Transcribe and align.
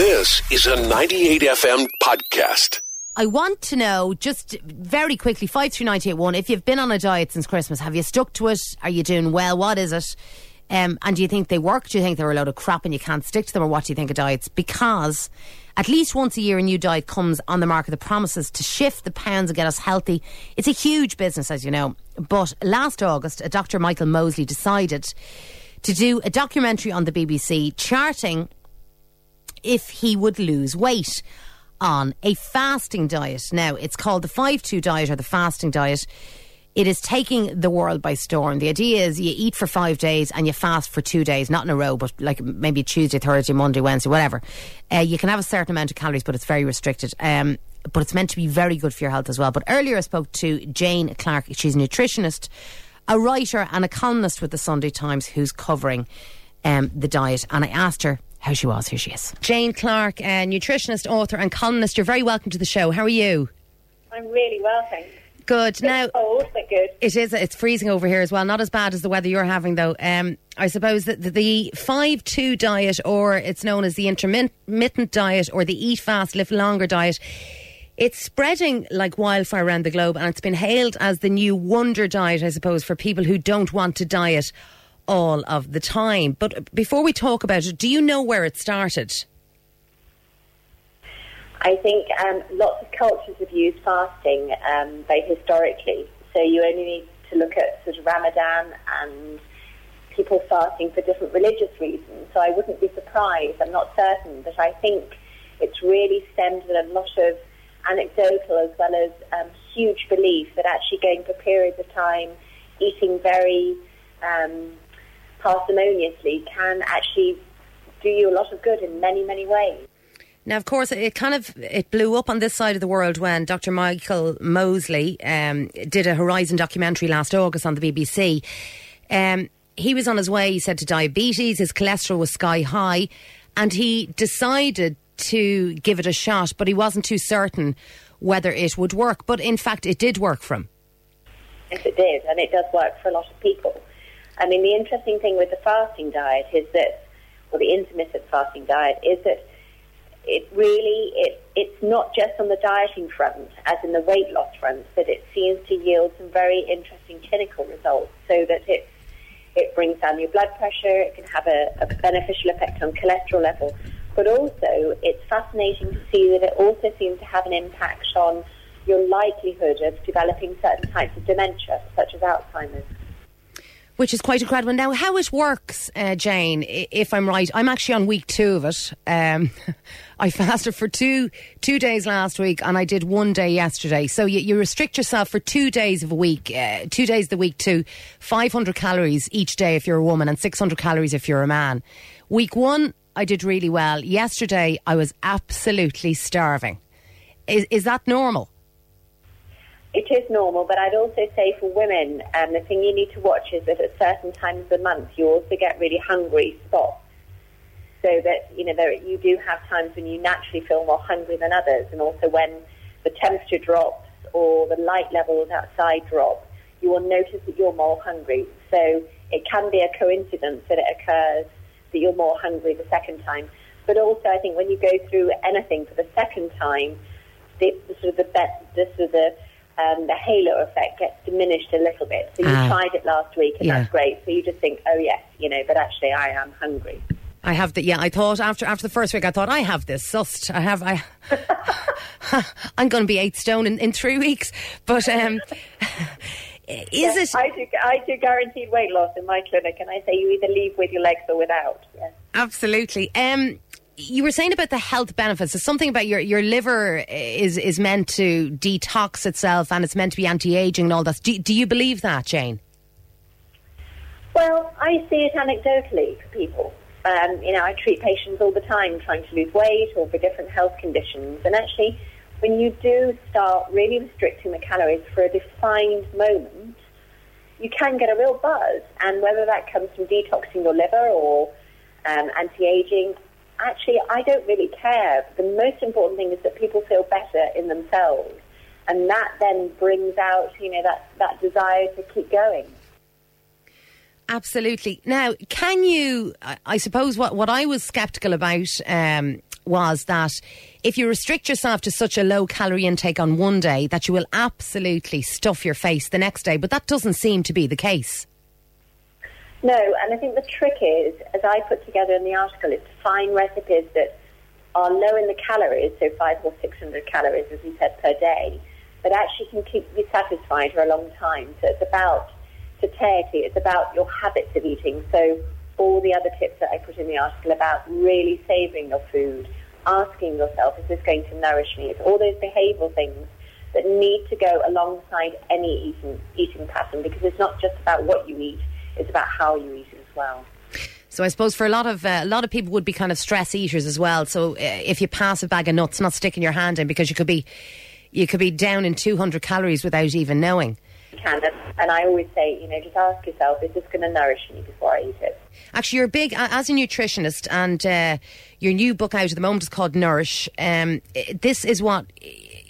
This 0.00 0.40
is 0.50 0.64
a 0.64 0.76
98 0.88 1.42
FM 1.42 1.86
podcast. 2.02 2.80
I 3.16 3.26
want 3.26 3.60
to 3.60 3.76
know 3.76 4.14
just 4.14 4.58
very 4.62 5.14
quickly, 5.14 5.46
five 5.46 5.74
through 5.74 5.84
ninety 5.84 6.08
eight 6.08 6.14
one. 6.14 6.34
If 6.34 6.48
you've 6.48 6.64
been 6.64 6.78
on 6.78 6.90
a 6.90 6.98
diet 6.98 7.32
since 7.32 7.46
Christmas, 7.46 7.80
have 7.80 7.94
you 7.94 8.02
stuck 8.02 8.32
to 8.32 8.48
it? 8.48 8.62
Are 8.82 8.88
you 8.88 9.02
doing 9.02 9.30
well? 9.30 9.58
What 9.58 9.76
is 9.76 9.92
it? 9.92 10.16
Um, 10.70 10.96
and 11.02 11.16
do 11.16 11.20
you 11.20 11.28
think 11.28 11.48
they 11.48 11.58
work? 11.58 11.86
Do 11.86 11.98
you 11.98 12.02
think 12.02 12.16
they're 12.16 12.30
a 12.30 12.34
load 12.34 12.48
of 12.48 12.54
crap 12.54 12.86
and 12.86 12.94
you 12.94 12.98
can't 12.98 13.26
stick 13.26 13.44
to 13.44 13.52
them, 13.52 13.62
or 13.62 13.66
what 13.66 13.84
do 13.84 13.90
you 13.92 13.94
think 13.94 14.10
of 14.10 14.16
diets? 14.16 14.48
Because 14.48 15.28
at 15.76 15.86
least 15.86 16.14
once 16.14 16.38
a 16.38 16.40
year, 16.40 16.56
a 16.56 16.62
new 16.62 16.78
diet 16.78 17.06
comes 17.06 17.38
on 17.46 17.60
the 17.60 17.66
market 17.66 17.90
that 17.90 18.00
promises 18.00 18.50
to 18.52 18.62
shift 18.62 19.04
the 19.04 19.10
pounds 19.10 19.50
and 19.50 19.54
get 19.54 19.66
us 19.66 19.76
healthy. 19.76 20.22
It's 20.56 20.66
a 20.66 20.72
huge 20.72 21.18
business, 21.18 21.50
as 21.50 21.62
you 21.62 21.70
know. 21.70 21.94
But 22.16 22.54
last 22.62 23.02
August, 23.02 23.42
Dr. 23.50 23.78
Michael 23.78 24.06
Mosley 24.06 24.46
decided 24.46 25.12
to 25.82 25.92
do 25.92 26.22
a 26.24 26.30
documentary 26.30 26.90
on 26.90 27.04
the 27.04 27.12
BBC 27.12 27.74
charting 27.76 28.48
if 29.62 29.88
he 29.88 30.16
would 30.16 30.38
lose 30.38 30.76
weight 30.76 31.22
on 31.80 32.14
a 32.22 32.34
fasting 32.34 33.08
diet. 33.08 33.42
Now, 33.52 33.74
it's 33.74 33.96
called 33.96 34.22
the 34.22 34.28
5 34.28 34.62
2 34.62 34.80
diet 34.80 35.10
or 35.10 35.16
the 35.16 35.22
fasting 35.22 35.70
diet. 35.70 36.06
It 36.76 36.86
is 36.86 37.00
taking 37.00 37.58
the 37.58 37.68
world 37.68 38.00
by 38.00 38.14
storm. 38.14 38.60
The 38.60 38.68
idea 38.68 39.04
is 39.04 39.20
you 39.20 39.34
eat 39.36 39.56
for 39.56 39.66
five 39.66 39.98
days 39.98 40.30
and 40.30 40.46
you 40.46 40.52
fast 40.52 40.90
for 40.90 41.00
two 41.00 41.24
days, 41.24 41.50
not 41.50 41.64
in 41.64 41.70
a 41.70 41.74
row, 41.74 41.96
but 41.96 42.12
like 42.20 42.40
maybe 42.40 42.84
Tuesday, 42.84 43.18
Thursday, 43.18 43.52
Monday, 43.52 43.80
Wednesday, 43.80 44.08
whatever. 44.08 44.40
Uh, 44.90 44.98
you 44.98 45.18
can 45.18 45.28
have 45.28 45.40
a 45.40 45.42
certain 45.42 45.72
amount 45.72 45.90
of 45.90 45.96
calories, 45.96 46.22
but 46.22 46.36
it's 46.36 46.44
very 46.44 46.64
restricted. 46.64 47.12
Um, 47.18 47.58
but 47.92 48.02
it's 48.02 48.14
meant 48.14 48.30
to 48.30 48.36
be 48.36 48.46
very 48.46 48.76
good 48.76 48.94
for 48.94 49.02
your 49.02 49.10
health 49.10 49.28
as 49.28 49.38
well. 49.38 49.50
But 49.50 49.64
earlier 49.68 49.96
I 49.96 50.00
spoke 50.00 50.30
to 50.32 50.64
Jane 50.66 51.12
Clark. 51.16 51.46
She's 51.52 51.74
a 51.74 51.78
nutritionist, 51.78 52.48
a 53.08 53.18
writer, 53.18 53.66
and 53.72 53.84
a 53.84 53.88
columnist 53.88 54.40
with 54.40 54.52
the 54.52 54.58
Sunday 54.58 54.90
Times 54.90 55.26
who's 55.26 55.50
covering 55.50 56.06
um, 56.64 56.92
the 56.94 57.08
diet. 57.08 57.46
And 57.50 57.64
I 57.64 57.68
asked 57.68 58.04
her 58.04 58.20
how 58.40 58.52
she 58.54 58.66
was. 58.66 58.88
Here 58.88 58.98
she 58.98 59.12
is. 59.12 59.32
Jane 59.40 59.72
Clark, 59.72 60.20
a 60.20 60.46
nutritionist, 60.46 61.08
author, 61.08 61.36
and 61.36 61.52
columnist. 61.52 61.96
You're 61.96 62.04
very 62.04 62.22
welcome 62.22 62.50
to 62.50 62.58
the 62.58 62.64
show. 62.64 62.90
How 62.90 63.02
are 63.02 63.08
you? 63.08 63.48
I'm 64.12 64.26
really 64.28 64.60
well, 64.60 64.86
thanks. 64.90 65.08
Good. 65.46 65.68
It's 65.68 65.82
now, 65.82 66.08
cold, 66.08 66.46
but 66.52 66.68
good. 66.68 66.90
it 67.00 67.16
is. 67.16 67.32
It's 67.32 67.56
freezing 67.56 67.90
over 67.90 68.06
here 68.06 68.20
as 68.20 68.30
well. 68.30 68.44
Not 68.44 68.60
as 68.60 68.70
bad 68.70 68.94
as 68.94 69.02
the 69.02 69.08
weather 69.08 69.28
you're 69.28 69.44
having, 69.44 69.74
though. 69.74 69.96
Um, 69.98 70.38
I 70.56 70.68
suppose 70.68 71.06
that 71.06 71.22
the, 71.22 71.30
the 71.30 71.72
five 71.74 72.22
two 72.24 72.56
diet, 72.56 73.00
or 73.04 73.36
it's 73.36 73.64
known 73.64 73.84
as 73.84 73.94
the 73.94 74.08
intermittent 74.08 75.10
diet, 75.10 75.48
or 75.52 75.64
the 75.64 75.86
eat 75.86 75.98
fast, 75.98 76.34
live 76.34 76.50
longer 76.50 76.86
diet. 76.86 77.18
It's 77.96 78.18
spreading 78.18 78.86
like 78.90 79.18
wildfire 79.18 79.64
around 79.64 79.84
the 79.84 79.90
globe, 79.90 80.16
and 80.16 80.26
it's 80.26 80.40
been 80.40 80.54
hailed 80.54 80.96
as 81.00 81.18
the 81.18 81.28
new 81.28 81.56
wonder 81.56 82.06
diet, 82.06 82.42
I 82.42 82.50
suppose, 82.50 82.84
for 82.84 82.94
people 82.94 83.24
who 83.24 83.36
don't 83.36 83.72
want 83.72 83.96
to 83.96 84.06
diet 84.06 84.52
all 85.06 85.42
of 85.46 85.72
the 85.72 85.80
time. 85.80 86.36
But 86.38 86.72
before 86.74 87.02
we 87.02 87.12
talk 87.12 87.44
about 87.44 87.64
it, 87.64 87.78
do 87.78 87.88
you 87.88 88.00
know 88.00 88.22
where 88.22 88.44
it 88.44 88.56
started? 88.56 89.12
I 91.62 91.76
think 91.76 92.06
um, 92.20 92.42
lots 92.52 92.82
of 92.82 92.90
cultures 92.98 93.36
have 93.38 93.50
used 93.50 93.78
fasting 93.84 94.54
um, 94.72 95.04
very 95.06 95.22
historically. 95.22 96.08
So 96.32 96.42
you 96.42 96.62
only 96.64 96.84
need 96.84 97.08
to 97.30 97.36
look 97.36 97.52
at 97.56 97.84
sort 97.84 97.98
of 97.98 98.06
Ramadan 98.06 98.72
and 99.02 99.40
people 100.16 100.42
fasting 100.48 100.90
for 100.92 101.02
different 101.02 101.32
religious 101.34 101.70
reasons. 101.80 102.28
So 102.32 102.40
I 102.40 102.50
wouldn't 102.50 102.80
be 102.80 102.90
surprised. 102.94 103.60
I'm 103.60 103.72
not 103.72 103.90
certain, 103.94 104.42
but 104.42 104.58
I 104.58 104.72
think 104.80 105.04
it's 105.60 105.82
really 105.82 106.24
stemmed 106.32 106.62
with 106.66 106.76
a 106.76 106.88
lot 106.92 107.10
of 107.18 107.36
anecdotal 107.90 108.58
as 108.58 108.70
well 108.78 108.94
as 108.94 109.10
um, 109.32 109.50
huge 109.74 110.06
belief 110.08 110.48
that 110.56 110.66
actually 110.66 110.98
going 111.02 111.24
for 111.24 111.32
periods 111.34 111.78
of 111.78 111.92
time, 111.92 112.30
eating 112.80 113.18
very 113.22 113.76
um, 114.22 114.72
parsimoniously 115.42 116.44
can 116.54 116.82
actually 116.82 117.38
do 118.02 118.08
you 118.08 118.30
a 118.30 118.34
lot 118.34 118.52
of 118.52 118.62
good 118.62 118.80
in 118.80 119.00
many, 119.00 119.22
many 119.24 119.46
ways. 119.46 119.86
Now, 120.46 120.56
of 120.56 120.64
course, 120.64 120.90
it 120.90 121.14
kind 121.14 121.34
of 121.34 121.54
it 121.58 121.90
blew 121.90 122.16
up 122.16 122.30
on 122.30 122.38
this 122.38 122.54
side 122.54 122.74
of 122.74 122.80
the 122.80 122.88
world 122.88 123.18
when 123.18 123.44
Dr. 123.44 123.70
Michael 123.70 124.36
Mosley 124.40 125.20
um, 125.22 125.68
did 125.88 126.06
a 126.06 126.14
Horizon 126.14 126.56
documentary 126.56 127.08
last 127.08 127.34
August 127.34 127.66
on 127.66 127.74
the 127.74 127.92
BBC. 127.92 128.42
Um, 129.10 129.50
he 129.76 129.94
was 129.94 130.08
on 130.08 130.16
his 130.16 130.30
way, 130.30 130.52
he 130.52 130.58
said, 130.58 130.78
to 130.78 130.86
diabetes. 130.86 131.58
His 131.58 131.72
cholesterol 131.72 132.18
was 132.18 132.30
sky 132.30 132.62
high, 132.62 133.08
and 133.56 133.72
he 133.72 134.06
decided 134.16 134.96
to 135.18 135.74
give 135.74 135.98
it 135.98 136.06
a 136.06 136.12
shot, 136.12 136.52
but 136.56 136.66
he 136.66 136.74
wasn't 136.74 137.04
too 137.04 137.18
certain 137.18 137.76
whether 138.18 138.50
it 138.50 138.78
would 138.78 138.94
work. 138.94 139.26
But 139.26 139.40
in 139.40 139.56
fact, 139.56 139.84
it 139.84 139.98
did 139.98 140.16
work 140.16 140.40
for 140.40 140.54
him. 140.54 140.68
Yes, 141.70 141.82
it 141.84 141.96
did, 141.96 142.22
and 142.24 142.38
it 142.38 142.50
does 142.50 142.64
work 142.72 143.00
for 143.02 143.10
a 143.10 143.12
lot 143.12 143.30
of 143.30 143.38
people. 143.40 143.80
I 144.40 144.46
mean, 144.46 144.62
the 144.62 144.74
interesting 144.74 145.20
thing 145.20 145.36
with 145.36 145.50
the 145.50 145.58
fasting 145.62 146.10
diet 146.10 146.46
is 146.52 146.66
that, 146.72 147.06
or 147.52 147.58
the 147.58 147.72
intermittent 147.72 148.24
fasting 148.30 148.64
diet, 148.64 148.98
is 149.02 149.22
that 149.24 149.46
it 150.24 150.48
really 150.54 151.12
it 151.16 151.42
it's 151.56 151.82
not 151.82 152.14
just 152.14 152.32
on 152.38 152.48
the 152.48 152.58
dieting 152.62 153.08
front, 153.08 153.50
as 153.66 153.76
in 153.84 153.92
the 153.92 154.00
weight 154.00 154.30
loss 154.32 154.54
front, 154.58 154.86
but 154.94 155.08
it 155.08 155.24
seems 155.34 155.58
to 155.68 155.74
yield 155.74 156.12
some 156.18 156.28
very 156.30 156.60
interesting 156.60 157.20
clinical 157.28 157.64
results. 157.66 158.12
So 158.28 158.46
that 158.48 158.62
it 158.66 158.88
it 159.56 159.74
brings 159.74 160.00
down 160.00 160.18
your 160.18 160.30
blood 160.30 160.48
pressure, 160.58 161.00
it 161.04 161.14
can 161.14 161.24
have 161.24 161.46
a, 161.46 161.70
a 161.82 161.86
beneficial 162.00 162.50
effect 162.50 162.82
on 162.82 162.92
cholesterol 162.92 163.42
level, 163.42 163.74
but 164.14 164.26
also 164.26 164.96
it's 165.02 165.22
fascinating 165.28 165.92
to 165.92 166.00
see 166.12 166.30
that 166.30 166.42
it 166.44 166.54
also 166.56 166.92
seems 166.98 167.18
to 167.18 167.24
have 167.24 167.44
an 167.46 167.52
impact 167.52 168.06
on 168.16 168.44
your 168.86 169.06
likelihood 169.08 169.80
of 169.82 170.02
developing 170.04 170.56
certain 170.62 170.86
types 170.92 171.16
of 171.16 171.26
dementia, 171.26 171.80
such 171.96 172.14
as 172.14 172.20
Alzheimer's. 172.20 172.86
Which 174.00 174.14
is 174.14 174.22
quite 174.22 174.40
incredible. 174.40 174.72
Now, 174.72 174.92
how 174.92 175.18
it 175.18 175.30
works, 175.30 175.90
uh, 175.94 176.14
Jane, 176.14 176.64
if 176.66 177.12
I'm 177.12 177.28
right, 177.28 177.50
I'm 177.52 177.68
actually 177.68 177.96
on 177.96 178.06
week 178.06 178.26
two 178.26 178.54
of 178.54 178.64
it. 178.64 178.94
Um, 179.06 179.50
I 180.18 180.30
fasted 180.30 180.74
for 180.74 180.88
two 180.88 181.28
two 181.60 181.78
days 181.78 182.06
last 182.06 182.38
week, 182.38 182.62
and 182.64 182.78
I 182.78 182.86
did 182.86 183.04
one 183.04 183.34
day 183.34 183.50
yesterday. 183.50 184.06
So 184.06 184.24
you, 184.24 184.40
you 184.40 184.58
restrict 184.58 184.96
yourself 184.96 185.28
for 185.28 185.38
two 185.38 185.70
days 185.70 186.02
of 186.02 186.12
a 186.12 186.14
week, 186.14 186.50
uh, 186.50 186.86
two 186.90 187.04
days 187.04 187.26
of 187.26 187.28
the 187.28 187.36
week 187.36 187.58
to 187.58 187.84
500 188.20 188.74
calories 188.74 189.28
each 189.32 189.56
day 189.56 189.76
if 189.76 189.86
you're 189.86 189.98
a 189.98 190.02
woman, 190.02 190.30
and 190.30 190.38
600 190.38 190.78
calories 190.78 191.12
if 191.12 191.28
you're 191.28 191.42
a 191.42 191.46
man. 191.46 191.82
Week 192.30 192.56
one, 192.56 192.94
I 193.16 193.26
did 193.26 193.44
really 193.44 193.68
well. 193.68 194.02
Yesterday, 194.02 194.78
I 194.86 194.96
was 194.96 195.12
absolutely 195.22 196.14
starving. 196.14 196.78
Is 197.46 197.66
is 197.70 197.84
that 197.84 198.06
normal? 198.06 198.49
It 199.92 200.06
is 200.10 200.28
normal, 200.30 200.64
but 200.64 200.78
I'd 200.78 200.94
also 200.94 201.26
say 201.34 201.56
for 201.58 201.68
women, 201.72 202.22
um, 202.34 202.52
the 202.52 202.60
thing 202.60 202.82
you 202.84 202.94
need 202.94 203.12
to 203.14 203.20
watch 203.20 203.52
is 203.52 203.66
that 203.66 203.80
at 203.80 203.98
certain 203.98 204.32
times 204.32 204.62
of 204.62 204.68
the 204.68 204.78
month 204.78 205.08
you 205.16 205.26
also 205.26 205.56
get 205.58 205.80
really 205.80 205.98
hungry 205.98 206.56
spots. 206.68 207.02
So 208.02 208.20
that 208.24 208.50
you 208.54 208.64
know 208.64 208.74
there, 208.74 208.92
you 208.92 209.18
do 209.18 209.36
have 209.44 209.66
times 209.68 209.94
when 209.96 210.06
you 210.06 210.22
naturally 210.22 210.64
feel 210.66 210.86
more 210.86 211.00
hungry 211.02 211.36
than 211.36 211.52
others, 211.52 211.86
and 211.90 212.00
also 212.00 212.28
when 212.28 212.54
the 213.04 213.10
temperature 213.10 213.58
drops 213.58 214.08
or 214.32 214.68
the 214.68 214.80
light 214.80 215.12
levels 215.12 215.50
outside 215.50 216.06
drop, 216.08 216.46
you 216.80 216.90
will 216.90 217.00
notice 217.00 217.40
that 217.44 217.58
you're 217.58 217.74
more 217.74 218.00
hungry. 218.02 218.46
So 218.70 219.02
it 219.32 219.44
can 219.50 219.70
be 219.70 219.80
a 219.80 219.90
coincidence 219.98 220.62
that 220.68 220.78
it 220.78 220.84
occurs 220.96 221.46
that 221.92 221.98
you're 221.98 222.14
more 222.14 222.38
hungry 222.40 222.74
the 222.74 222.86
second 222.90 223.22
time. 223.24 223.50
But 223.86 223.98
also, 223.98 224.28
I 224.28 224.38
think 224.38 224.56
when 224.56 224.70
you 224.70 224.78
go 224.78 224.92
through 225.08 225.32
anything 225.44 225.84
for 225.84 225.94
the 225.94 226.06
second 226.14 226.52
time, 226.58 226.96
the, 227.58 227.74
sort 228.00 228.16
of 228.16 228.16
the, 228.16 228.48
the 228.76 228.86
sort 228.96 229.00
of 229.00 229.12
the 229.12 229.34
um, 229.80 230.06
the 230.06 230.14
halo 230.14 230.62
effect 230.62 230.98
gets 230.98 231.14
diminished 231.24 231.72
a 231.72 231.78
little 231.78 232.06
bit. 232.06 232.32
So 232.36 232.42
you 232.42 232.48
Ah. 232.54 232.68
tried 232.68 232.94
it 232.94 233.04
last 233.04 233.36
week, 233.36 233.54
and 233.58 233.66
Yeah. 233.68 233.78
that's 233.78 233.90
great. 233.90 234.18
So 234.24 234.30
you 234.32 234.42
just 234.42 234.58
think, 234.58 234.80
oh 234.86 234.98
yes, 234.98 235.20
you 235.38 235.48
know, 235.48 235.62
but 235.66 235.76
actually 235.76 236.12
I 236.12 236.28
am 236.30 236.52
hungry. 236.60 237.00
I 237.42 237.54
have 237.54 237.72
the 237.72 237.82
yeah. 237.82 237.96
I 237.98 238.10
thought 238.10 238.38
after 238.38 238.66
after 238.66 238.82
the 238.82 238.92
first 238.92 239.14
week, 239.14 239.24
I 239.24 239.30
thought 239.30 239.48
I 239.48 239.60
have 239.60 239.86
this 239.86 240.02
sussed. 240.06 240.50
I 240.54 240.60
have 240.60 240.82
I. 240.82 241.02
I'm 242.78 242.88
going 242.88 243.02
to 243.04 243.06
be 243.08 243.18
eight 243.18 243.36
stone 243.36 243.66
in, 243.66 243.78
in 243.78 243.92
three 243.92 244.18
weeks. 244.18 244.52
But 244.84 245.08
um, 245.08 245.40
is 246.68 247.16
it 247.16 247.34
I 247.34 247.48
do, 247.48 247.66
I 247.82 248.02
do 248.06 248.16
guaranteed 248.18 248.70
weight 248.70 248.90
loss 248.92 249.10
in 249.16 249.24
my 249.26 249.40
clinic, 249.48 249.76
and 249.80 249.88
I 249.90 250.00
say 250.06 250.12
you 250.14 250.30
either 250.32 250.52
leave 250.52 250.76
with 250.76 250.90
your 250.92 251.02
legs 251.02 251.20
or 251.28 251.38
without. 251.38 251.80
Yes. 251.96 252.12
absolutely? 252.34 253.10
Um, 253.14 253.58
you 254.00 254.22
were 254.22 254.30
saying 254.30 254.52
about 254.52 254.70
the 254.70 254.78
health 254.78 255.16
benefits. 255.16 255.52
There's 255.52 255.62
something 255.62 255.88
about 255.88 256.06
your 256.06 256.20
your 256.20 256.42
liver 256.42 257.04
is 257.08 257.58
is 257.58 257.78
meant 257.78 258.08
to 258.08 258.50
detox 258.50 259.26
itself, 259.26 259.70
and 259.72 259.84
it's 259.84 259.96
meant 259.96 260.12
to 260.12 260.16
be 260.16 260.26
anti 260.26 260.56
aging 260.56 260.86
and 260.86 260.92
all 260.92 261.04
that. 261.04 261.20
Do, 261.22 261.38
do 261.38 261.54
you 261.54 261.66
believe 261.66 262.00
that, 262.02 262.26
Jane? 262.26 262.60
Well, 264.34 264.72
I 264.80 265.04
see 265.10 265.28
it 265.28 265.32
anecdotally 265.34 266.22
for 266.22 266.28
people. 266.28 266.74
Um, 267.04 267.42
you 267.42 267.52
know, 267.52 267.62
I 267.62 267.74
treat 267.82 268.00
patients 268.00 268.40
all 268.40 268.52
the 268.52 268.60
time 268.60 269.00
trying 269.00 269.24
to 269.26 269.34
lose 269.34 269.52
weight 269.54 269.92
or 269.96 270.08
for 270.08 270.18
different 270.18 270.50
health 270.50 270.72
conditions. 270.80 271.40
And 271.44 271.54
actually, 271.54 271.98
when 272.40 272.60
you 272.60 272.70
do 272.82 273.16
start 273.30 273.70
really 273.72 273.98
restricting 274.00 274.52
the 274.52 274.58
calories 274.58 275.02
for 275.14 275.22
a 275.22 275.28
defined 275.32 276.06
moment, 276.16 276.76
you 277.58 277.70
can 277.70 277.98
get 277.98 278.10
a 278.10 278.16
real 278.16 278.34
buzz. 278.34 278.82
And 279.00 279.22
whether 279.22 279.46
that 279.46 279.70
comes 279.72 279.88
from 279.96 280.06
detoxing 280.06 280.64
your 280.64 280.74
liver 280.74 281.08
or 281.08 281.50
um, 282.06 282.30
anti-aging, 282.38 283.14
actually, 283.64 283.98
I 284.10 284.22
don't 284.22 284.46
really 284.46 284.68
care. 284.68 285.24
The 285.36 285.42
most 285.42 285.82
important 285.82 286.18
thing 286.18 286.32
is 286.32 286.42
that 286.42 286.56
people 286.56 286.82
feel 286.82 287.04
better 287.04 287.48
in 287.56 287.68
themselves. 287.68 288.34
And 288.88 289.08
that 289.08 289.32
then 289.40 289.70
brings 289.78 290.16
out, 290.18 290.50
you 290.60 290.70
know, 290.70 290.82
that, 290.82 291.10
that 291.18 291.40
desire 291.40 291.86
to 291.94 292.02
keep 292.14 292.30
going. 292.30 292.66
Absolutely. 294.28 295.00
Now, 295.04 295.34
can 295.48 295.82
you? 295.82 296.34
I- 296.64 296.76
suppose 296.76 297.18
what 297.18 297.34
what 297.34 297.50
I 297.50 297.66
was 297.66 297.82
sceptical 297.82 298.32
about 298.32 298.68
um, 298.86 299.42
was 299.66 300.04
that 300.04 300.32
if 300.84 300.96
you 300.96 301.08
restrict 301.08 301.48
yourself 301.48 301.80
to 301.82 301.90
such 301.90 302.16
a 302.16 302.22
low 302.22 302.46
calorie 302.46 302.86
intake 302.86 303.18
on 303.18 303.38
one 303.38 303.58
day, 303.58 303.88
that 303.88 304.06
you 304.06 304.14
will 304.14 304.26
absolutely 304.32 305.20
stuff 305.22 305.64
your 305.64 305.74
face 305.74 306.08
the 306.10 306.18
next 306.18 306.44
day. 306.44 306.56
But 306.56 306.70
that 306.70 306.86
doesn't 306.86 307.14
seem 307.14 307.42
to 307.42 307.52
be 307.52 307.66
the 307.66 307.76
case. 307.76 308.28
No, 309.62 309.76
and 309.76 310.14
I 310.14 310.16
think 310.16 310.34
the 310.34 310.46
trick 310.48 310.78
is, 310.80 311.14
as 311.34 311.42
I 311.44 311.60
put 311.68 311.84
together 311.84 312.14
in 312.14 312.24
the 312.24 312.34
article, 312.34 312.72
is 312.72 312.80
to 312.80 313.02
find 313.02 313.34
recipes 313.34 313.84
that 313.94 314.18
are 314.74 314.90
low 314.90 315.16
in 315.16 315.26
the 315.26 315.36
calories, 315.46 315.92
so 316.00 316.08
five 316.18 316.38
or 316.42 316.54
six 316.62 316.78
hundred 316.78 317.06
calories, 317.06 317.44
as 317.52 317.58
you 317.62 317.76
said, 317.78 318.00
per 318.02 318.14
day, 318.20 318.60
but 319.02 319.12
actually 319.12 319.46
can 319.50 319.62
keep 319.64 319.86
you 319.96 320.06
satisfied 320.10 320.72
for 320.72 320.82
a 320.82 320.86
long 320.86 321.10
time. 321.18 321.54
So 321.60 321.68
it's 321.68 321.82
about 321.82 322.30
satiety, 322.80 323.44
it's 323.44 323.56
about 323.56 323.94
your 323.94 324.08
habits 324.10 324.48
of 324.56 324.64
eating. 324.64 325.04
So 325.12 325.38
all 325.76 326.00
the 326.00 326.14
other 326.14 326.30
tips 326.38 326.58
that 326.60 326.70
I 326.72 326.78
put 326.78 326.96
in 326.96 327.06
the 327.06 327.18
article 327.18 327.52
about 327.52 327.82
really 327.90 328.40
savouring 328.46 328.88
your 328.88 329.02
food, 329.12 329.46
asking 329.86 330.36
yourself, 330.36 330.78
is 330.78 330.88
this 330.88 331.00
going 331.04 331.24
to 331.24 331.34
nourish 331.40 331.76
me? 331.76 331.90
It's 331.90 332.00
all 332.00 332.18
those 332.18 332.36
behavioural 332.36 332.94
things 332.94 333.26
that 333.74 333.84
need 333.84 334.26
to 334.30 334.36
go 334.36 334.62
alongside 334.66 335.36
any 335.50 335.92
eating, 335.92 336.20
eating 336.36 336.66
pattern 336.68 337.02
because 337.02 337.20
it's 337.22 337.38
not 337.38 337.60
just 337.60 337.74
about 337.82 338.04
what 338.04 338.28
you 338.28 338.38
eat, 338.38 338.60
it's 338.96 339.10
about 339.10 339.28
how 339.28 339.56
you 339.56 339.74
eat 339.74 339.86
as 339.92 340.16
well. 340.16 340.44
So 341.08 341.24
I 341.24 341.28
suppose 341.28 341.56
for 341.56 341.66
a 341.66 341.68
lot 341.68 341.86
of 341.86 342.06
uh, 342.06 342.20
a 342.22 342.26
lot 342.26 342.44
of 342.44 342.50
people 342.50 342.72
would 342.72 342.84
be 342.84 342.92
kind 342.92 343.10
of 343.10 343.18
stress 343.18 343.54
eaters 343.54 343.84
as 343.84 343.98
well. 343.98 344.26
So 344.26 344.52
uh, 344.52 344.58
if 344.58 345.00
you 345.00 345.08
pass 345.08 345.42
a 345.42 345.48
bag 345.48 345.68
of 345.68 345.74
nuts, 345.74 346.00
not 346.00 346.12
sticking 346.12 346.42
your 346.42 346.52
hand 346.52 346.78
in 346.78 346.86
because 346.86 347.10
you 347.10 347.16
could 347.16 347.26
be 347.26 347.44
you 348.12 348.26
could 348.26 348.40
be 348.40 348.50
down 348.50 348.84
in 348.84 348.94
200 348.94 349.42
calories 349.42 349.84
without 349.84 350.14
even 350.14 350.40
knowing. 350.40 350.76
Can 351.16 351.40
and 351.78 351.90
I 351.90 352.04
always 352.04 352.28
say, 352.34 352.60
you 352.60 352.68
know, 352.68 352.80
just 352.80 352.96
ask 352.96 353.26
yourself, 353.26 353.62
is 353.62 353.72
this 353.74 353.84
going 353.92 354.02
to 354.02 354.10
nourish 354.10 354.40
me 354.54 354.62
before 354.62 354.94
I 354.94 355.02
eat 355.02 355.16
it? 355.20 355.40
Actually, 355.74 355.98
you're 355.98 356.06
a 356.06 356.08
big 356.08 356.32
as 356.34 356.70
a 356.70 356.72
nutritionist, 356.72 357.48
and 357.50 357.84
uh, 357.84 358.18
your 358.60 358.72
new 358.72 358.94
book 358.94 359.14
out 359.14 359.24
at 359.24 359.34
the 359.34 359.40
moment 359.40 359.64
is 359.64 359.68
called 359.68 359.96
Nourish. 359.96 360.48
Um, 360.58 361.02
this 361.40 361.64
is 361.64 361.82
what 361.82 362.06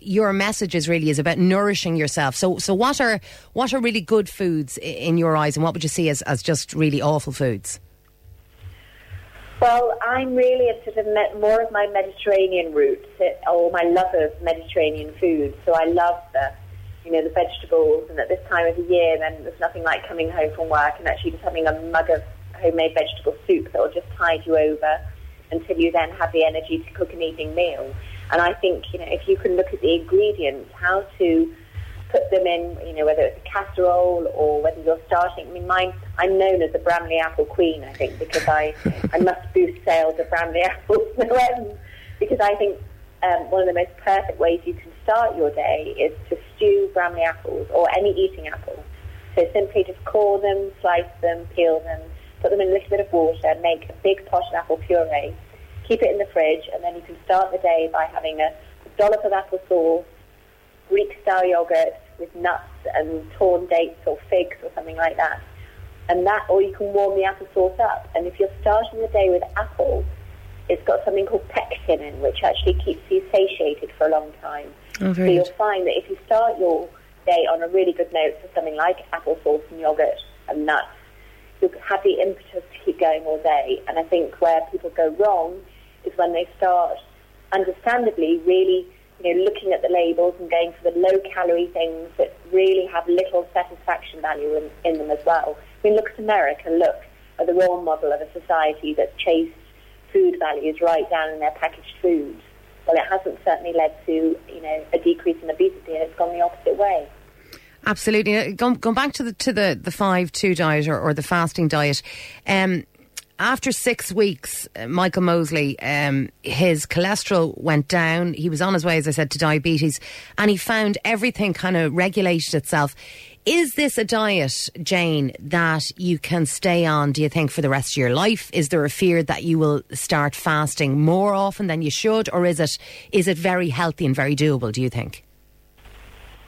your 0.03 0.33
message 0.33 0.75
is 0.75 0.89
really 0.89 1.11
is 1.11 1.19
about 1.19 1.39
nourishing 1.39 1.97
yourself. 1.97 2.35
So, 2.35 2.59
so 2.59 2.75
what 2.75 3.01
are 3.01 3.21
what 3.53 3.73
are 3.73 3.81
really 3.81 4.01
good 4.01 4.29
foods 4.29 4.79
in 4.79 5.19
your 5.19 5.37
eyes, 5.37 5.57
and 5.57 5.65
what 5.65 5.75
would 5.75 5.83
you 5.83 5.89
see 5.89 6.09
as, 6.09 6.23
as 6.23 6.43
just 6.43 6.75
really 6.75 7.01
awful 7.01 7.33
foods? 7.33 7.81
Well, 9.61 9.99
I'm 10.03 10.35
really 10.35 10.71
of 10.71 11.07
me- 11.07 11.41
more 11.41 11.61
of 11.61 11.71
my 11.71 11.87
Mediterranean 11.89 12.73
roots, 12.73 13.07
eh, 13.21 13.35
or 13.51 13.71
my 13.71 13.83
love 13.83 14.15
of 14.15 14.43
Mediterranean 14.43 15.13
food. 15.21 15.55
So 15.67 15.75
I 15.75 15.85
love 15.85 16.19
the, 16.33 16.53
you 17.05 17.13
know, 17.13 17.23
the 17.23 17.31
vegetables, 17.31 18.09
and 18.09 18.19
at 18.19 18.29
this 18.29 18.41
time 18.49 18.67
of 18.67 18.77
the 18.77 18.83
year, 18.83 19.19
then 19.19 19.45
there's 19.45 19.61
nothing 19.61 19.83
like 19.83 20.07
coming 20.09 20.31
home 20.31 20.51
from 20.55 20.71
work 20.71 20.95
and 20.99 21.07
actually 21.07 21.33
just 21.33 21.45
having 21.45 21.67
a 21.67 21.79
mug 21.93 22.09
of 22.09 22.23
homemade 22.59 22.95
vegetable 22.95 23.37
soup 23.47 23.71
that 23.73 23.81
will 23.81 23.93
just 23.93 24.07
tide 24.17 24.41
you 24.47 24.57
over 24.57 25.01
until 25.51 25.79
you 25.79 25.91
then 25.93 26.11
have 26.13 26.33
the 26.33 26.45
energy 26.45 26.79
to 26.79 26.91
cook 26.93 27.13
an 27.13 27.23
evening 27.23 27.55
meal. 27.55 27.95
And 28.33 28.41
I 28.41 28.55
think, 28.55 28.85
you 28.93 28.99
know, 28.99 29.07
if 29.09 29.27
you 29.27 29.37
can 29.37 29.57
look 29.57 29.73
at 29.73 29.81
the 29.81 29.95
ingredients, 29.95 30.71
how 30.75 31.07
to 31.19 31.55
put 32.11 32.31
them 32.31 32.47
in, 32.47 32.77
you 32.87 32.95
know, 32.95 33.07
whether 33.07 33.23
it's 33.23 33.39
a 33.39 33.49
casserole 33.49 34.31
or 34.35 34.63
whether 34.63 34.81
you're 34.83 35.01
starting. 35.07 35.49
I 35.49 35.51
mean, 35.51 35.67
mine, 35.67 35.93
I'm 36.19 36.39
known 36.39 36.63
as 36.63 36.73
the 36.73 36.79
Bramley 36.79 37.19
apple 37.19 37.45
queen, 37.45 37.85
I 37.85 37.93
think, 37.93 38.19
because 38.19 38.47
I, 38.49 38.75
I 39.13 39.19
must 39.21 39.41
boost 39.55 39.85
sales 39.85 40.19
of 40.19 40.29
Bramley 40.29 40.63
apples 40.63 41.07
no 41.19 41.27
end. 41.27 41.79
Because 42.19 42.39
I 42.41 42.55
think 42.57 42.79
um, 43.23 43.51
one 43.51 43.63
of 43.63 43.69
the 43.69 43.75
most 43.75 43.97
perfect 44.05 44.39
ways 44.39 44.61
you 44.65 44.75
can 44.75 44.91
start 45.05 45.37
your 45.37 45.51
day 45.51 45.95
is 45.99 46.13
to 46.29 46.39
stew 46.57 46.91
Bramley 46.93 47.23
apples 47.23 47.69
or 47.73 47.89
any 47.97 48.11
eating 48.11 48.49
apple. 48.49 48.83
So 49.37 49.49
simply 49.53 49.85
just 49.85 50.05
core 50.05 50.41
them, 50.41 50.73
slice 50.81 51.05
them, 51.23 51.47
peel 51.55 51.81
them, 51.81 52.01
put 52.43 52.51
them 52.51 52.61
in 52.61 52.69
a 52.69 52.73
little 52.73 52.91
bit 52.91 53.01
of 53.01 53.13
water, 53.13 53.55
make 53.63 53.89
a 53.89 53.95
big 54.03 54.27
pot 54.27 54.43
of 54.49 54.55
apple 54.55 54.79
puree, 54.79 55.35
keep 55.91 56.03
it 56.03 56.11
in 56.13 56.19
the 56.19 56.33
fridge, 56.33 56.71
and 56.73 56.85
then 56.85 56.95
you 56.95 57.03
can 57.03 57.17
start 57.25 57.51
the 57.51 57.59
day 57.59 57.91
by 57.93 58.05
having 58.15 58.41
a 58.41 58.55
dollop 58.97 59.25
of 59.25 59.33
apple 59.33 59.61
sauce, 59.69 60.05
Greek 60.89 61.19
style 61.23 61.45
yogurt 61.45 61.95
with 62.21 62.33
nuts 62.37 62.63
and 62.95 63.29
torn 63.33 63.67
dates 63.67 63.99
or 64.07 64.17
figs 64.31 64.57
or 64.63 64.71
something 64.77 64.97
like 64.97 65.17
that. 65.17 65.43
And 66.09 66.25
that, 66.27 66.47
or 66.49 66.63
you 66.63 66.73
can 66.77 66.93
warm 66.93 67.17
the 67.17 67.25
apple 67.25 67.49
sauce 67.53 67.79
up. 67.81 68.09
And 68.15 68.27
if 68.29 68.39
you're 68.39 68.53
starting 68.61 69.01
the 69.01 69.09
day 69.09 69.31
with 69.31 69.43
apples, 69.57 70.05
it's 70.69 70.83
got 70.87 71.05
something 71.05 71.27
called 71.27 71.49
pectin 71.49 72.01
in, 72.01 72.21
which 72.21 72.39
actually 72.45 72.75
keeps 72.75 73.03
you 73.11 73.25
satiated 73.33 73.91
for 73.99 74.07
a 74.07 74.11
long 74.11 74.31
time. 74.41 74.69
Oh, 75.01 75.13
so 75.13 75.25
you'll 75.25 75.45
find 75.59 75.87
that 75.89 75.97
if 75.97 76.09
you 76.09 76.17
start 76.27 76.57
your 76.59 76.89
day 77.27 77.47
on 77.53 77.63
a 77.63 77.69
really 77.69 77.93
good 77.93 78.13
note 78.13 78.35
for 78.41 78.49
something 78.55 78.77
like 78.77 78.99
apple 79.13 79.39
sauce 79.43 79.63
and 79.71 79.81
yogurt 79.81 80.19
and 80.49 80.67
nuts, 80.67 80.87
you'll 81.61 81.73
have 81.83 82.03
the 82.05 82.21
impetus 82.21 82.63
to 82.73 82.79
keep 82.85 83.01
going 83.01 83.25
all 83.25 83.43
day. 83.43 83.83
And 83.89 83.99
I 83.99 84.05
think 84.05 84.41
where 84.41 84.61
people 84.71 84.91
go 84.91 85.09
wrong 85.19 85.61
is 86.05 86.13
when 86.17 86.33
they 86.33 86.49
start, 86.57 86.97
understandably, 87.53 88.41
really 88.47 88.87
you 89.23 89.35
know, 89.35 89.45
looking 89.45 89.73
at 89.73 89.83
the 89.83 89.89
labels 89.89 90.35
and 90.41 90.51
going 90.51 90.73
for 90.73 90.91
the 90.91 90.99
low 90.99 91.19
calorie 91.33 91.69
things 91.69 92.09
that 92.17 92.37
really 92.53 92.87
have 92.87 93.07
little 93.07 93.49
satisfaction 93.53 94.21
value 94.21 94.57
in, 94.57 94.71
in 94.85 94.99
them 94.99 95.11
as 95.11 95.25
well. 95.27 95.57
I 95.83 95.89
mean, 95.89 95.97
look 95.97 96.11
at 96.11 96.19
America, 96.19 96.71
look 96.71 96.97
at 97.39 97.47
the 97.47 97.55
role 97.55 97.83
model 97.83 98.13
of 98.13 98.21
a 98.21 98.33
society 98.33 98.95
that 98.95 99.17
chased 99.19 99.55
food 100.13 100.37
values 100.39 100.81
right 100.81 101.09
down 101.11 101.31
in 101.31 101.41
their 101.41 101.53
packaged 101.53 101.95
foods. 102.01 102.41
Well, 102.87 102.97
it 102.97 103.09
hasn't 103.09 103.39
certainly 103.45 103.73
led 103.73 103.95
to, 104.07 104.13
you 104.13 104.63
know, 104.63 104.85
a 104.93 104.99
decrease 104.99 105.37
in 105.43 105.51
obesity, 105.51 105.95
and 105.95 106.03
it's 106.03 106.19
gone 106.19 106.33
the 106.33 106.41
opposite 106.41 106.77
way. 106.77 107.09
Absolutely. 107.87 108.53
Going, 108.53 108.75
going 108.75 108.95
back 108.95 109.13
to 109.15 109.23
the 109.23 109.33
to 109.35 109.53
the, 109.53 109.79
the 109.81 109.91
five 109.91 110.33
two 110.33 110.55
diet 110.55 110.87
or, 110.87 110.99
or 111.01 111.15
the 111.15 111.23
fasting 111.23 111.69
diet, 111.69 112.03
um, 112.47 112.85
after 113.41 113.73
six 113.73 114.13
weeks, 114.13 114.69
uh, 114.77 114.87
Michael 114.87 115.23
Mosley, 115.23 115.81
um, 115.81 116.29
his 116.43 116.85
cholesterol 116.85 117.59
went 117.59 117.89
down. 117.89 118.35
He 118.35 118.51
was 118.51 118.61
on 118.61 118.75
his 118.75 118.85
way, 118.85 118.99
as 118.99 119.09
I 119.09 119.13
said, 119.13 119.31
to 119.31 119.39
diabetes, 119.39 119.99
and 120.37 120.51
he 120.51 120.59
found 120.59 120.99
everything 121.07 121.55
kind 121.55 121.77
of 121.77 121.95
regulated 121.95 122.55
itself. 122.55 122.95
Is 123.47 123.75
this 123.75 123.97
a 123.97 124.05
diet, 124.05 124.69
Jane, 124.83 125.33
that 125.41 125.91
you 125.99 126.19
can 126.19 126.45
stay 126.45 126.85
on, 126.85 127.13
do 127.13 127.23
you 127.23 127.31
think, 127.31 127.51
for 127.51 127.63
the 127.63 127.71
rest 127.71 127.95
of 127.95 127.97
your 127.97 128.15
life? 128.15 128.51
Is 128.53 128.69
there 128.69 128.85
a 128.85 128.91
fear 128.91 129.23
that 129.23 129.43
you 129.43 129.59
will 129.59 129.83
start 129.93 130.35
fasting 130.35 131.01
more 131.01 131.33
often 131.33 131.67
than 131.67 131.81
you 131.81 131.91
should, 131.91 132.29
or 132.35 132.45
is 132.45 132.61
it 132.61 132.77
is 133.11 133.27
it 133.27 133.39
very 133.39 133.71
healthy 133.71 134.05
and 134.05 134.15
very 134.15 134.37
doable, 134.37 134.71
do 134.71 134.83
you 134.83 134.91
think? 134.91 135.25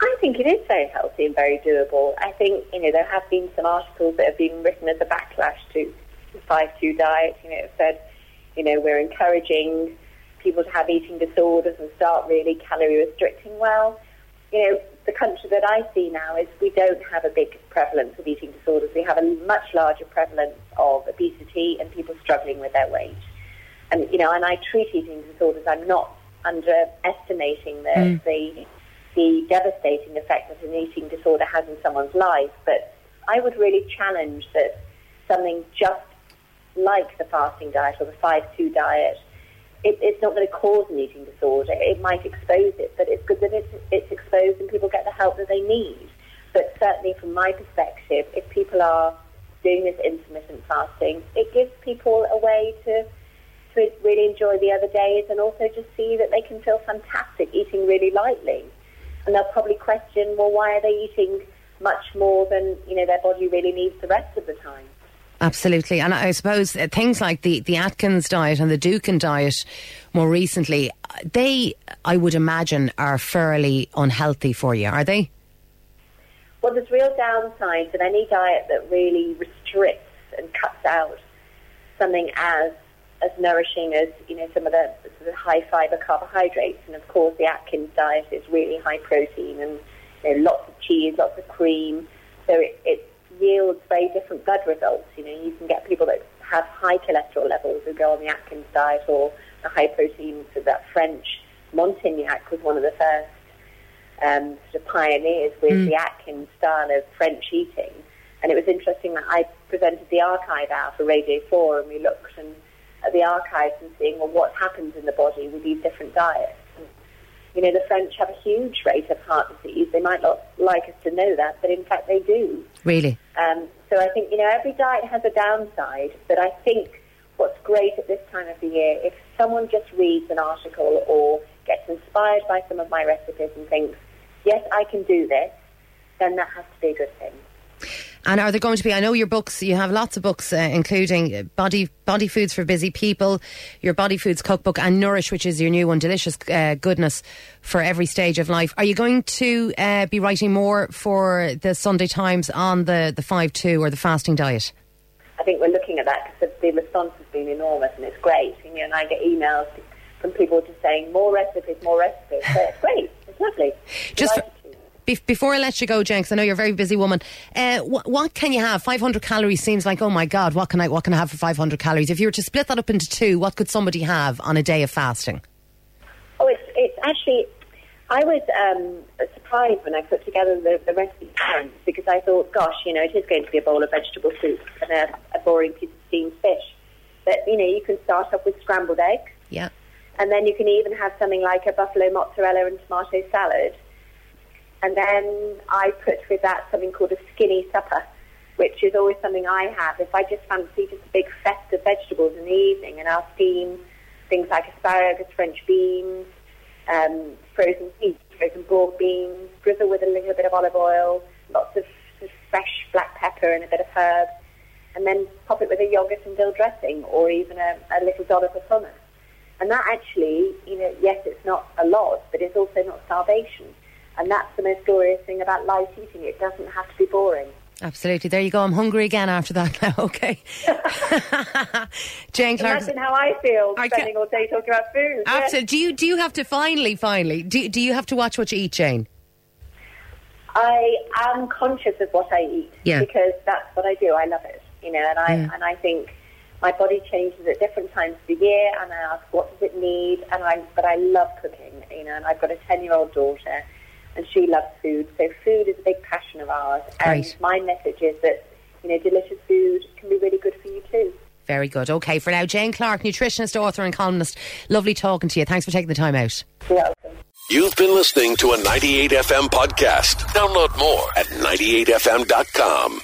I 0.02 0.14
think 0.20 0.38
it 0.38 0.46
is 0.46 0.60
very 0.68 0.88
healthy 0.88 1.24
and 1.26 1.34
very 1.34 1.58
doable. 1.64 2.12
I 2.18 2.32
think, 2.32 2.64
you 2.72 2.82
know, 2.82 2.92
there 2.92 3.06
have 3.06 3.22
been 3.30 3.48
some 3.56 3.64
articles 3.64 4.16
that 4.18 4.26
have 4.26 4.38
been 4.38 4.62
written 4.62 4.88
as 4.88 4.96
a 5.00 5.06
backlash 5.06 5.56
to 5.72 5.92
5-2 6.52 6.98
diet. 6.98 7.36
You 7.42 7.50
know, 7.50 7.56
it 7.56 7.72
said, 7.78 8.00
you 8.56 8.64
know, 8.64 8.80
we're 8.80 8.98
encouraging 8.98 9.96
people 10.42 10.64
to 10.64 10.70
have 10.70 10.90
eating 10.90 11.18
disorders 11.18 11.76
and 11.78 11.88
start 11.96 12.28
really 12.28 12.56
calorie 12.68 13.06
restricting. 13.06 13.58
Well, 13.58 13.98
you 14.52 14.62
know, 14.62 14.80
the 15.06 15.12
country 15.12 15.48
that 15.50 15.64
I 15.66 15.82
see 15.94 16.10
now 16.10 16.36
is 16.36 16.46
we 16.60 16.70
don't 16.70 17.00
have 17.10 17.24
a 17.24 17.30
big 17.30 17.58
prevalence 17.70 18.18
of 18.18 18.26
eating 18.26 18.52
disorders. 18.52 18.90
We 18.94 19.02
have 19.02 19.16
a 19.16 19.22
much 19.46 19.64
larger 19.74 20.04
prevalence 20.04 20.58
of 20.76 21.08
obesity 21.08 21.78
and 21.80 21.90
people 21.92 22.14
struggling 22.22 22.58
with 22.58 22.72
their 22.72 22.88
weight. 22.90 23.16
And, 23.90 24.10
you 24.12 24.18
know, 24.18 24.30
and 24.30 24.44
I 24.44 24.58
treat 24.70 24.88
eating 24.94 25.22
disorders. 25.32 25.64
I'm 25.68 25.86
not 25.86 26.14
underestimating 26.44 27.82
the, 27.82 27.94
mm. 27.96 28.24
the, 28.24 28.66
the 29.14 29.46
devastating 29.48 30.16
effect 30.16 30.48
that 30.48 30.68
an 30.68 30.74
eating 30.74 31.08
disorder 31.08 31.44
has 31.44 31.66
in 31.68 31.76
someone's 31.82 32.14
life. 32.14 32.50
But 32.64 32.94
I 33.28 33.40
would 33.40 33.56
really 33.56 33.86
challenge 33.96 34.44
that 34.54 34.82
something 35.28 35.64
just 35.78 36.02
like 36.76 37.16
the 37.18 37.24
fasting 37.24 37.70
diet 37.70 37.96
or 38.00 38.06
the 38.06 38.12
5-2 38.12 38.74
diet, 38.74 39.18
it, 39.84 39.98
it's 40.00 40.22
not 40.22 40.34
going 40.34 40.46
to 40.46 40.52
cause 40.52 40.86
an 40.90 40.98
eating 40.98 41.24
disorder. 41.24 41.72
It 41.74 42.00
might 42.00 42.24
expose 42.24 42.74
it, 42.78 42.94
but 42.96 43.08
it's 43.08 43.24
good 43.26 43.40
that 43.40 43.52
it's, 43.52 43.68
it's 43.90 44.10
exposed 44.12 44.60
and 44.60 44.68
people 44.68 44.88
get 44.88 45.04
the 45.04 45.12
help 45.12 45.36
that 45.38 45.48
they 45.48 45.60
need. 45.60 46.08
But 46.52 46.74
certainly 46.78 47.14
from 47.18 47.32
my 47.32 47.52
perspective, 47.52 48.26
if 48.34 48.48
people 48.50 48.82
are 48.82 49.14
doing 49.62 49.84
this 49.84 49.98
intermittent 50.04 50.62
fasting, 50.68 51.22
it 51.34 51.52
gives 51.54 51.70
people 51.82 52.26
a 52.30 52.38
way 52.38 52.74
to 52.84 53.04
to 53.74 53.90
really 54.04 54.26
enjoy 54.26 54.58
the 54.58 54.70
other 54.70 54.88
days 54.92 55.24
and 55.30 55.40
also 55.40 55.66
just 55.74 55.88
see 55.96 56.14
that 56.18 56.30
they 56.30 56.42
can 56.42 56.60
feel 56.60 56.78
fantastic 56.84 57.48
eating 57.54 57.86
really 57.86 58.10
lightly. 58.10 58.62
And 59.24 59.34
they'll 59.34 59.44
probably 59.44 59.76
question, 59.76 60.34
well, 60.36 60.52
why 60.52 60.74
are 60.74 60.82
they 60.82 61.08
eating 61.08 61.40
much 61.80 62.04
more 62.14 62.46
than 62.50 62.76
you 62.86 62.94
know 62.94 63.06
their 63.06 63.20
body 63.22 63.48
really 63.48 63.72
needs 63.72 63.94
the 64.00 64.08
rest 64.08 64.36
of 64.36 64.46
the 64.46 64.54
time? 64.54 64.86
Absolutely. 65.42 65.98
And 65.98 66.14
I 66.14 66.30
suppose 66.30 66.76
uh, 66.76 66.86
things 66.92 67.20
like 67.20 67.42
the, 67.42 67.58
the 67.60 67.76
Atkins 67.76 68.28
diet 68.28 68.60
and 68.60 68.70
the 68.70 68.78
Dukan 68.78 69.18
diet 69.18 69.64
more 70.14 70.28
recently, 70.28 70.88
they, 71.32 71.74
I 72.04 72.16
would 72.16 72.36
imagine, 72.36 72.92
are 72.96 73.18
fairly 73.18 73.88
unhealthy 73.96 74.52
for 74.52 74.72
you, 74.72 74.86
are 74.86 75.02
they? 75.02 75.30
Well, 76.62 76.72
there's 76.72 76.92
real 76.92 77.12
downsides 77.18 77.92
of 77.92 78.00
any 78.00 78.28
diet 78.30 78.66
that 78.68 78.88
really 78.88 79.34
restricts 79.34 80.08
and 80.38 80.48
cuts 80.54 80.84
out 80.86 81.18
something 81.98 82.30
as 82.36 82.70
as 83.20 83.30
nourishing 83.38 83.94
as 83.94 84.08
you 84.26 84.36
know 84.36 84.48
some 84.52 84.66
of 84.66 84.72
the 84.72 84.92
high 85.36 85.64
fiber 85.70 85.96
carbohydrates, 86.04 86.80
and 86.86 86.96
of 86.96 87.06
course 87.08 87.36
the 87.38 87.44
Atkins 87.44 87.88
diet 87.96 88.26
is 88.32 88.42
really 88.48 88.78
high 88.78 88.98
protein 88.98 89.60
and 89.60 89.78
you 90.24 90.36
know, 90.36 90.50
lots 90.50 90.68
of 90.68 90.80
cheese, 90.80 91.14
lots 91.18 91.38
of 91.38 91.46
cream. 91.48 92.08
So 92.46 92.54
it, 92.54 92.80
it 92.84 93.11
yields 93.40 93.80
very 93.88 94.08
different 94.08 94.44
blood 94.44 94.60
results. 94.66 95.06
You 95.16 95.24
know, 95.24 95.42
you 95.44 95.52
can 95.58 95.66
get 95.66 95.86
people 95.88 96.06
that 96.06 96.24
have 96.40 96.64
high 96.64 96.98
cholesterol 96.98 97.48
levels 97.48 97.82
who 97.84 97.94
go 97.94 98.12
on 98.12 98.20
the 98.20 98.28
Atkins 98.28 98.66
diet 98.74 99.02
or 99.08 99.32
the 99.62 99.68
high 99.68 99.86
protein, 99.88 100.44
so 100.54 100.60
that 100.60 100.84
French 100.92 101.24
Montignac 101.74 102.50
was 102.50 102.60
one 102.60 102.76
of 102.76 102.82
the 102.82 102.92
first 102.98 103.28
um, 104.22 104.56
sort 104.70 104.82
of 104.82 104.86
pioneers 104.86 105.52
with 105.62 105.72
Mm. 105.72 105.86
the 105.86 105.94
Atkins 105.94 106.48
style 106.58 106.90
of 106.90 107.02
French 107.16 107.44
eating. 107.52 107.92
And 108.42 108.52
it 108.52 108.54
was 108.54 108.66
interesting 108.66 109.14
that 109.14 109.24
I 109.28 109.44
presented 109.68 110.08
the 110.10 110.20
Archive 110.20 110.70
Hour 110.70 110.92
for 110.96 111.04
Radio 111.04 111.40
4 111.48 111.80
and 111.80 111.88
we 111.88 111.98
looked 111.98 112.36
and, 112.38 112.54
at 113.04 113.12
the 113.12 113.22
archives 113.24 113.74
and 113.80 113.90
seeing, 113.98 114.18
well, 114.18 114.28
what 114.28 114.52
happens 114.54 114.94
in 114.96 115.06
the 115.06 115.12
body 115.12 115.48
with 115.48 115.62
these 115.64 115.82
different 115.82 116.14
diets. 116.14 116.58
You 117.54 117.62
know, 117.62 117.72
the 117.72 117.84
French 117.86 118.14
have 118.18 118.30
a 118.30 118.40
huge 118.42 118.82
rate 118.86 119.10
of 119.10 119.20
heart 119.22 119.62
disease. 119.62 119.88
They 119.92 120.00
might 120.00 120.22
not 120.22 120.40
like 120.58 120.84
us 120.84 120.94
to 121.04 121.10
know 121.10 121.36
that, 121.36 121.58
but 121.60 121.70
in 121.70 121.84
fact 121.84 122.08
they 122.08 122.20
do. 122.20 122.64
Really? 122.84 123.18
Um, 123.38 123.68
so 123.90 124.00
I 124.00 124.08
think, 124.14 124.30
you 124.30 124.38
know, 124.38 124.48
every 124.50 124.72
diet 124.72 125.04
has 125.04 125.22
a 125.24 125.30
downside, 125.30 126.16
but 126.28 126.38
I 126.38 126.50
think 126.64 127.02
what's 127.36 127.58
great 127.62 127.92
at 127.98 128.08
this 128.08 128.20
time 128.30 128.48
of 128.48 128.58
the 128.60 128.68
year, 128.68 128.98
if 129.02 129.14
someone 129.36 129.68
just 129.70 129.90
reads 129.92 130.30
an 130.30 130.38
article 130.38 131.04
or 131.06 131.40
gets 131.66 131.88
inspired 131.88 132.42
by 132.48 132.62
some 132.68 132.80
of 132.80 132.88
my 132.88 133.04
recipes 133.04 133.50
and 133.56 133.68
thinks, 133.68 133.98
yes, 134.44 134.64
I 134.72 134.84
can 134.84 135.02
do 135.02 135.26
this, 135.26 135.50
then 136.18 136.36
that 136.36 136.48
has 136.56 136.64
to 136.64 136.80
be 136.80 136.88
a 136.88 136.94
good 136.94 137.18
thing. 137.18 137.32
And 138.24 138.40
are 138.40 138.52
there 138.52 138.60
going 138.60 138.76
to 138.76 138.84
be? 138.84 138.92
I 138.92 139.00
know 139.00 139.12
your 139.14 139.26
books. 139.26 139.62
You 139.62 139.74
have 139.74 139.90
lots 139.90 140.16
of 140.16 140.22
books, 140.22 140.52
uh, 140.52 140.56
including 140.56 141.34
uh, 141.34 141.42
body 141.56 141.88
body 142.04 142.28
foods 142.28 142.52
for 142.54 142.64
busy 142.64 142.90
people, 142.90 143.40
your 143.80 143.94
body 143.94 144.16
foods 144.16 144.42
cookbook, 144.42 144.78
and 144.78 145.00
Nourish, 145.00 145.32
which 145.32 145.44
is 145.44 145.60
your 145.60 145.70
new 145.70 145.88
one, 145.88 145.98
delicious 145.98 146.38
uh, 146.48 146.76
goodness 146.80 147.22
for 147.60 147.82
every 147.82 148.06
stage 148.06 148.38
of 148.38 148.48
life. 148.48 148.74
Are 148.76 148.84
you 148.84 148.94
going 148.94 149.24
to 149.24 149.74
uh, 149.76 150.06
be 150.06 150.20
writing 150.20 150.52
more 150.52 150.88
for 150.88 151.54
the 151.60 151.74
Sunday 151.74 152.06
Times 152.06 152.48
on 152.50 152.84
the 152.84 153.12
the 153.14 153.22
five 153.22 153.52
two 153.52 153.82
or 153.82 153.90
the 153.90 153.96
fasting 153.96 154.36
diet? 154.36 154.72
I 155.40 155.44
think 155.44 155.60
we're 155.60 155.68
looking 155.68 155.98
at 155.98 156.06
that 156.06 156.32
because 156.38 156.54
the, 156.60 156.70
the 156.70 156.80
response 156.80 157.12
has 157.18 157.26
been 157.32 157.48
enormous 157.48 157.90
and 157.96 158.04
it's 158.04 158.18
great. 158.22 158.54
And, 158.64 158.76
you 158.76 158.80
know, 158.80 158.84
and 158.84 158.94
I 158.94 159.06
get 159.06 159.20
emails 159.22 159.66
from 160.20 160.30
people 160.30 160.60
just 160.60 160.80
saying 160.80 161.12
more 161.12 161.34
recipes, 161.34 161.76
more 161.82 161.98
recipes. 161.98 162.42
So 162.54 162.60
it's 162.60 162.80
great. 162.80 163.10
It's 163.26 163.40
lovely. 163.40 163.72
Just. 164.14 164.40
Be- 165.04 165.18
before 165.26 165.52
I 165.54 165.58
let 165.58 165.80
you 165.80 165.86
go, 165.86 166.02
Jenks, 166.02 166.30
I 166.30 166.36
know 166.36 166.42
you're 166.42 166.52
a 166.54 166.56
very 166.56 166.72
busy 166.72 166.96
woman. 166.96 167.20
Uh, 167.56 167.80
wh- 167.80 168.06
what 168.06 168.34
can 168.34 168.52
you 168.52 168.60
have? 168.60 168.82
500 168.82 169.20
calories 169.22 169.62
seems 169.62 169.84
like, 169.84 170.00
oh 170.00 170.10
my 170.10 170.26
God, 170.26 170.54
what 170.54 170.68
can 170.68 170.80
I 170.80 170.88
what 170.88 171.04
can 171.04 171.12
I 171.12 171.16
have 171.16 171.30
for 171.30 171.36
500 171.36 171.78
calories? 171.78 172.10
If 172.10 172.20
you 172.20 172.28
were 172.28 172.32
to 172.32 172.42
split 172.42 172.68
that 172.68 172.78
up 172.78 172.88
into 172.90 173.06
two, 173.08 173.38
what 173.38 173.56
could 173.56 173.68
somebody 173.68 174.00
have 174.02 174.40
on 174.42 174.56
a 174.56 174.62
day 174.62 174.82
of 174.82 174.90
fasting? 174.90 175.40
Oh, 176.38 176.46
it's, 176.46 176.62
it's 176.76 176.98
actually, 177.04 177.46
I 178.10 178.24
was 178.24 178.42
um, 178.60 179.28
surprised 179.34 179.84
when 179.84 179.94
I 179.94 180.02
put 180.02 180.24
together 180.24 180.60
the, 180.60 180.80
the 180.86 180.92
recipe 180.92 181.30
because 181.86 182.04
I 182.08 182.20
thought, 182.20 182.52
gosh, 182.52 182.74
you 182.86 182.92
know, 182.92 183.02
it 183.02 183.14
is 183.16 183.24
going 183.28 183.44
to 183.44 183.50
be 183.50 183.58
a 183.58 183.62
bowl 183.62 183.82
of 183.82 183.90
vegetable 183.90 184.32
soup 184.40 184.60
and 184.82 184.90
a, 184.90 185.18
a 185.36 185.40
boring 185.44 185.72
piece 185.72 185.88
of 185.90 185.96
steamed 186.08 186.32
fish. 186.42 186.62
But, 187.24 187.38
you 187.46 187.56
know, 187.56 187.64
you 187.64 187.82
can 187.86 187.98
start 188.04 188.32
off 188.34 188.44
with 188.44 188.60
scrambled 188.62 188.98
eggs 188.98 189.30
Yeah. 189.50 189.68
and 190.18 190.30
then 190.32 190.46
you 190.46 190.54
can 190.56 190.66
even 190.68 190.92
have 190.96 191.12
something 191.20 191.40
like 191.42 191.64
a 191.66 191.72
buffalo 191.72 192.10
mozzarella 192.10 192.66
and 192.66 192.78
tomato 192.88 193.22
salad. 193.30 193.74
And 194.82 194.96
then 194.96 195.56
I 195.68 195.92
put 196.04 196.18
with 196.28 196.42
that 196.42 196.66
something 196.70 196.92
called 196.92 197.12
a 197.12 197.16
skinny 197.34 197.66
supper, 197.72 198.04
which 198.56 198.82
is 198.82 198.94
always 198.94 199.16
something 199.22 199.46
I 199.46 199.74
have. 199.78 200.00
If 200.00 200.14
I 200.14 200.22
just 200.24 200.42
fancy 200.48 200.86
just 200.90 201.02
a 201.02 201.12
big 201.12 201.26
fest 201.44 201.72
of 201.72 201.84
vegetables 201.84 202.36
in 202.36 202.44
the 202.44 202.50
evening, 202.50 202.98
and 202.98 203.08
I'll 203.08 203.26
steam 203.34 203.78
things 204.28 204.48
like 204.50 204.64
asparagus, 204.74 205.26
French 205.36 205.58
beans, 205.66 206.26
um, 206.88 207.32
frozen 207.54 207.90
peas, 208.00 208.16
frozen 208.38 208.62
broad 208.62 208.98
beans, 208.98 209.50
drizzle 209.62 209.88
with 209.88 210.02
a 210.02 210.06
little 210.06 210.34
bit 210.34 210.46
of 210.46 210.52
olive 210.52 210.74
oil, 210.74 211.22
lots 211.50 211.76
of, 211.76 211.84
fresh 212.50 212.86
black 212.92 213.16
pepper 213.16 213.50
and 213.50 213.64
a 213.64 213.66
bit 213.66 213.80
of 213.80 213.86
herbs, 213.96 214.30
and 214.94 215.06
then 215.06 215.26
pop 215.46 215.60
it 215.62 215.68
with 215.68 215.80
a 215.80 215.90
yogurt 215.90 216.20
and 216.26 216.36
dill 216.36 216.52
dressing, 216.52 217.02
or 217.04 217.30
even 217.30 217.58
a, 217.58 217.76
a 218.00 218.04
little 218.04 218.24
dollop 218.26 218.54
of 218.54 218.62
hummus. 218.68 218.90
And 219.60 219.70
that 219.70 219.84
actually, 219.90 220.54
you 220.66 220.78
know, 220.78 220.94
yes, 221.00 221.18
it's 221.24 221.44
not 221.44 221.66
a 221.78 221.86
lot, 221.86 222.22
but 222.30 222.42
it's 222.42 222.54
also 222.56 222.82
not 222.84 223.00
starvation. 223.06 223.74
And 224.18 224.30
that's 224.30 224.48
the 224.56 224.62
most 224.62 224.84
glorious 224.84 225.20
thing 225.26 225.40
about 225.40 225.64
light 225.66 225.88
eating. 225.94 226.22
It 226.24 226.38
doesn't 226.38 226.68
have 226.70 226.86
to 226.90 226.96
be 226.98 227.06
boring. 227.06 227.48
Absolutely. 227.80 228.28
There 228.28 228.40
you 228.40 228.50
go. 228.50 228.60
I'm 228.62 228.72
hungry 228.72 229.04
again 229.04 229.28
after 229.28 229.52
that 229.54 229.80
now. 229.82 229.94
Okay. 229.98 230.38
Jane 232.32 232.58
Clark. 232.58 232.82
Imagine 232.82 232.96
how 232.98 233.12
I 233.12 233.34
feel 233.42 233.74
I 233.76 233.88
spending 233.88 234.16
all 234.16 234.26
day 234.26 234.46
talking 234.48 234.68
about 234.70 234.92
food. 234.92 235.22
yes. 235.26 235.44
Absolutely. 235.44 235.66
Do 235.66 235.76
you 235.78 235.92
do 235.92 236.06
you 236.06 236.16
have 236.18 236.32
to 236.34 236.44
finally 236.44 236.94
finally 236.94 237.42
do 237.42 237.68
do 237.68 237.80
you 237.80 237.92
have 237.94 238.06
to 238.06 238.16
watch 238.16 238.38
what 238.38 238.52
you 238.52 238.58
eat, 238.58 238.72
Jane? 238.72 239.06
I 240.54 240.96
am 241.18 241.48
conscious 241.48 241.94
of 242.00 242.08
what 242.12 242.30
I 242.32 242.42
eat 242.42 242.72
Yeah. 242.84 243.00
because 243.00 243.32
that's 243.46 243.74
what 243.74 243.86
I 243.86 243.94
do. 243.94 244.12
I 244.12 244.26
love 244.26 244.44
it, 244.44 244.62
you 244.82 244.92
know, 244.92 245.04
and 245.08 245.18
I 245.18 245.34
Yeah. 245.34 245.50
and 245.54 245.64
I 245.64 245.74
think 245.76 246.14
my 246.60 246.70
body 246.72 247.00
changes 247.10 247.44
at 247.48 247.58
different 247.58 247.92
times 247.92 248.14
of 248.14 248.26
the 248.28 248.34
year, 248.44 248.70
and 248.80 248.92
I 248.92 248.96
ask 249.14 249.24
what 249.32 249.50
does 249.58 249.70
it 249.70 249.76
need, 249.76 250.24
and 250.30 250.44
I 250.44 250.60
but 250.76 250.84
I 250.84 250.96
love 250.96 251.28
cooking, 251.40 251.82
you 251.90 252.04
know, 252.04 252.12
and 252.14 252.24
I've 252.26 252.40
got 252.40 252.50
a 252.52 252.56
ten 252.68 252.82
year 252.84 252.92
old 252.94 253.12
daughter, 253.14 253.64
and 254.16 254.26
she 254.32 254.46
loves 254.46 254.66
food, 254.82 255.06
so 255.16 255.28
food 255.44 255.68
is 255.68 255.76
a 255.78 255.82
big 255.82 256.02
passion 256.02 256.40
of 256.40 256.48
ours, 256.50 256.82
and 257.04 257.22
Great. 257.22 257.36
my 257.40 257.60
message 257.60 258.00
is 258.02 258.14
that 258.22 258.46
you 258.82 258.90
know 258.90 258.98
delicious 258.98 259.38
food 259.48 259.82
can 259.96 260.08
be 260.08 260.18
really 260.18 260.38
good 260.38 260.54
for 260.62 260.68
you 260.68 260.82
too. 260.90 261.12
Very 261.46 261.68
good. 261.68 261.90
Okay, 261.90 262.18
for 262.18 262.30
now, 262.30 262.46
Jane 262.46 262.72
Clark, 262.72 263.02
nutritionist, 263.02 263.56
author, 263.60 263.82
and 263.82 263.92
columnist. 263.94 264.38
Lovely 264.68 264.94
talking 264.94 265.28
to 265.28 265.40
you. 265.40 265.46
Thanks 265.46 265.64
for 265.64 265.72
taking 265.72 265.88
the 265.88 265.94
time 265.94 266.14
out. 266.14 266.44
You're 266.68 266.76
welcome. 266.78 267.10
You've 267.50 267.74
been 267.76 267.94
listening 267.94 268.36
to 268.36 268.52
a 268.52 268.56
98FM 268.58 269.48
podcast. 269.48 270.24
Download 270.32 270.78
more 270.78 271.02
at 271.16 271.26
98fm.com. 271.26 273.00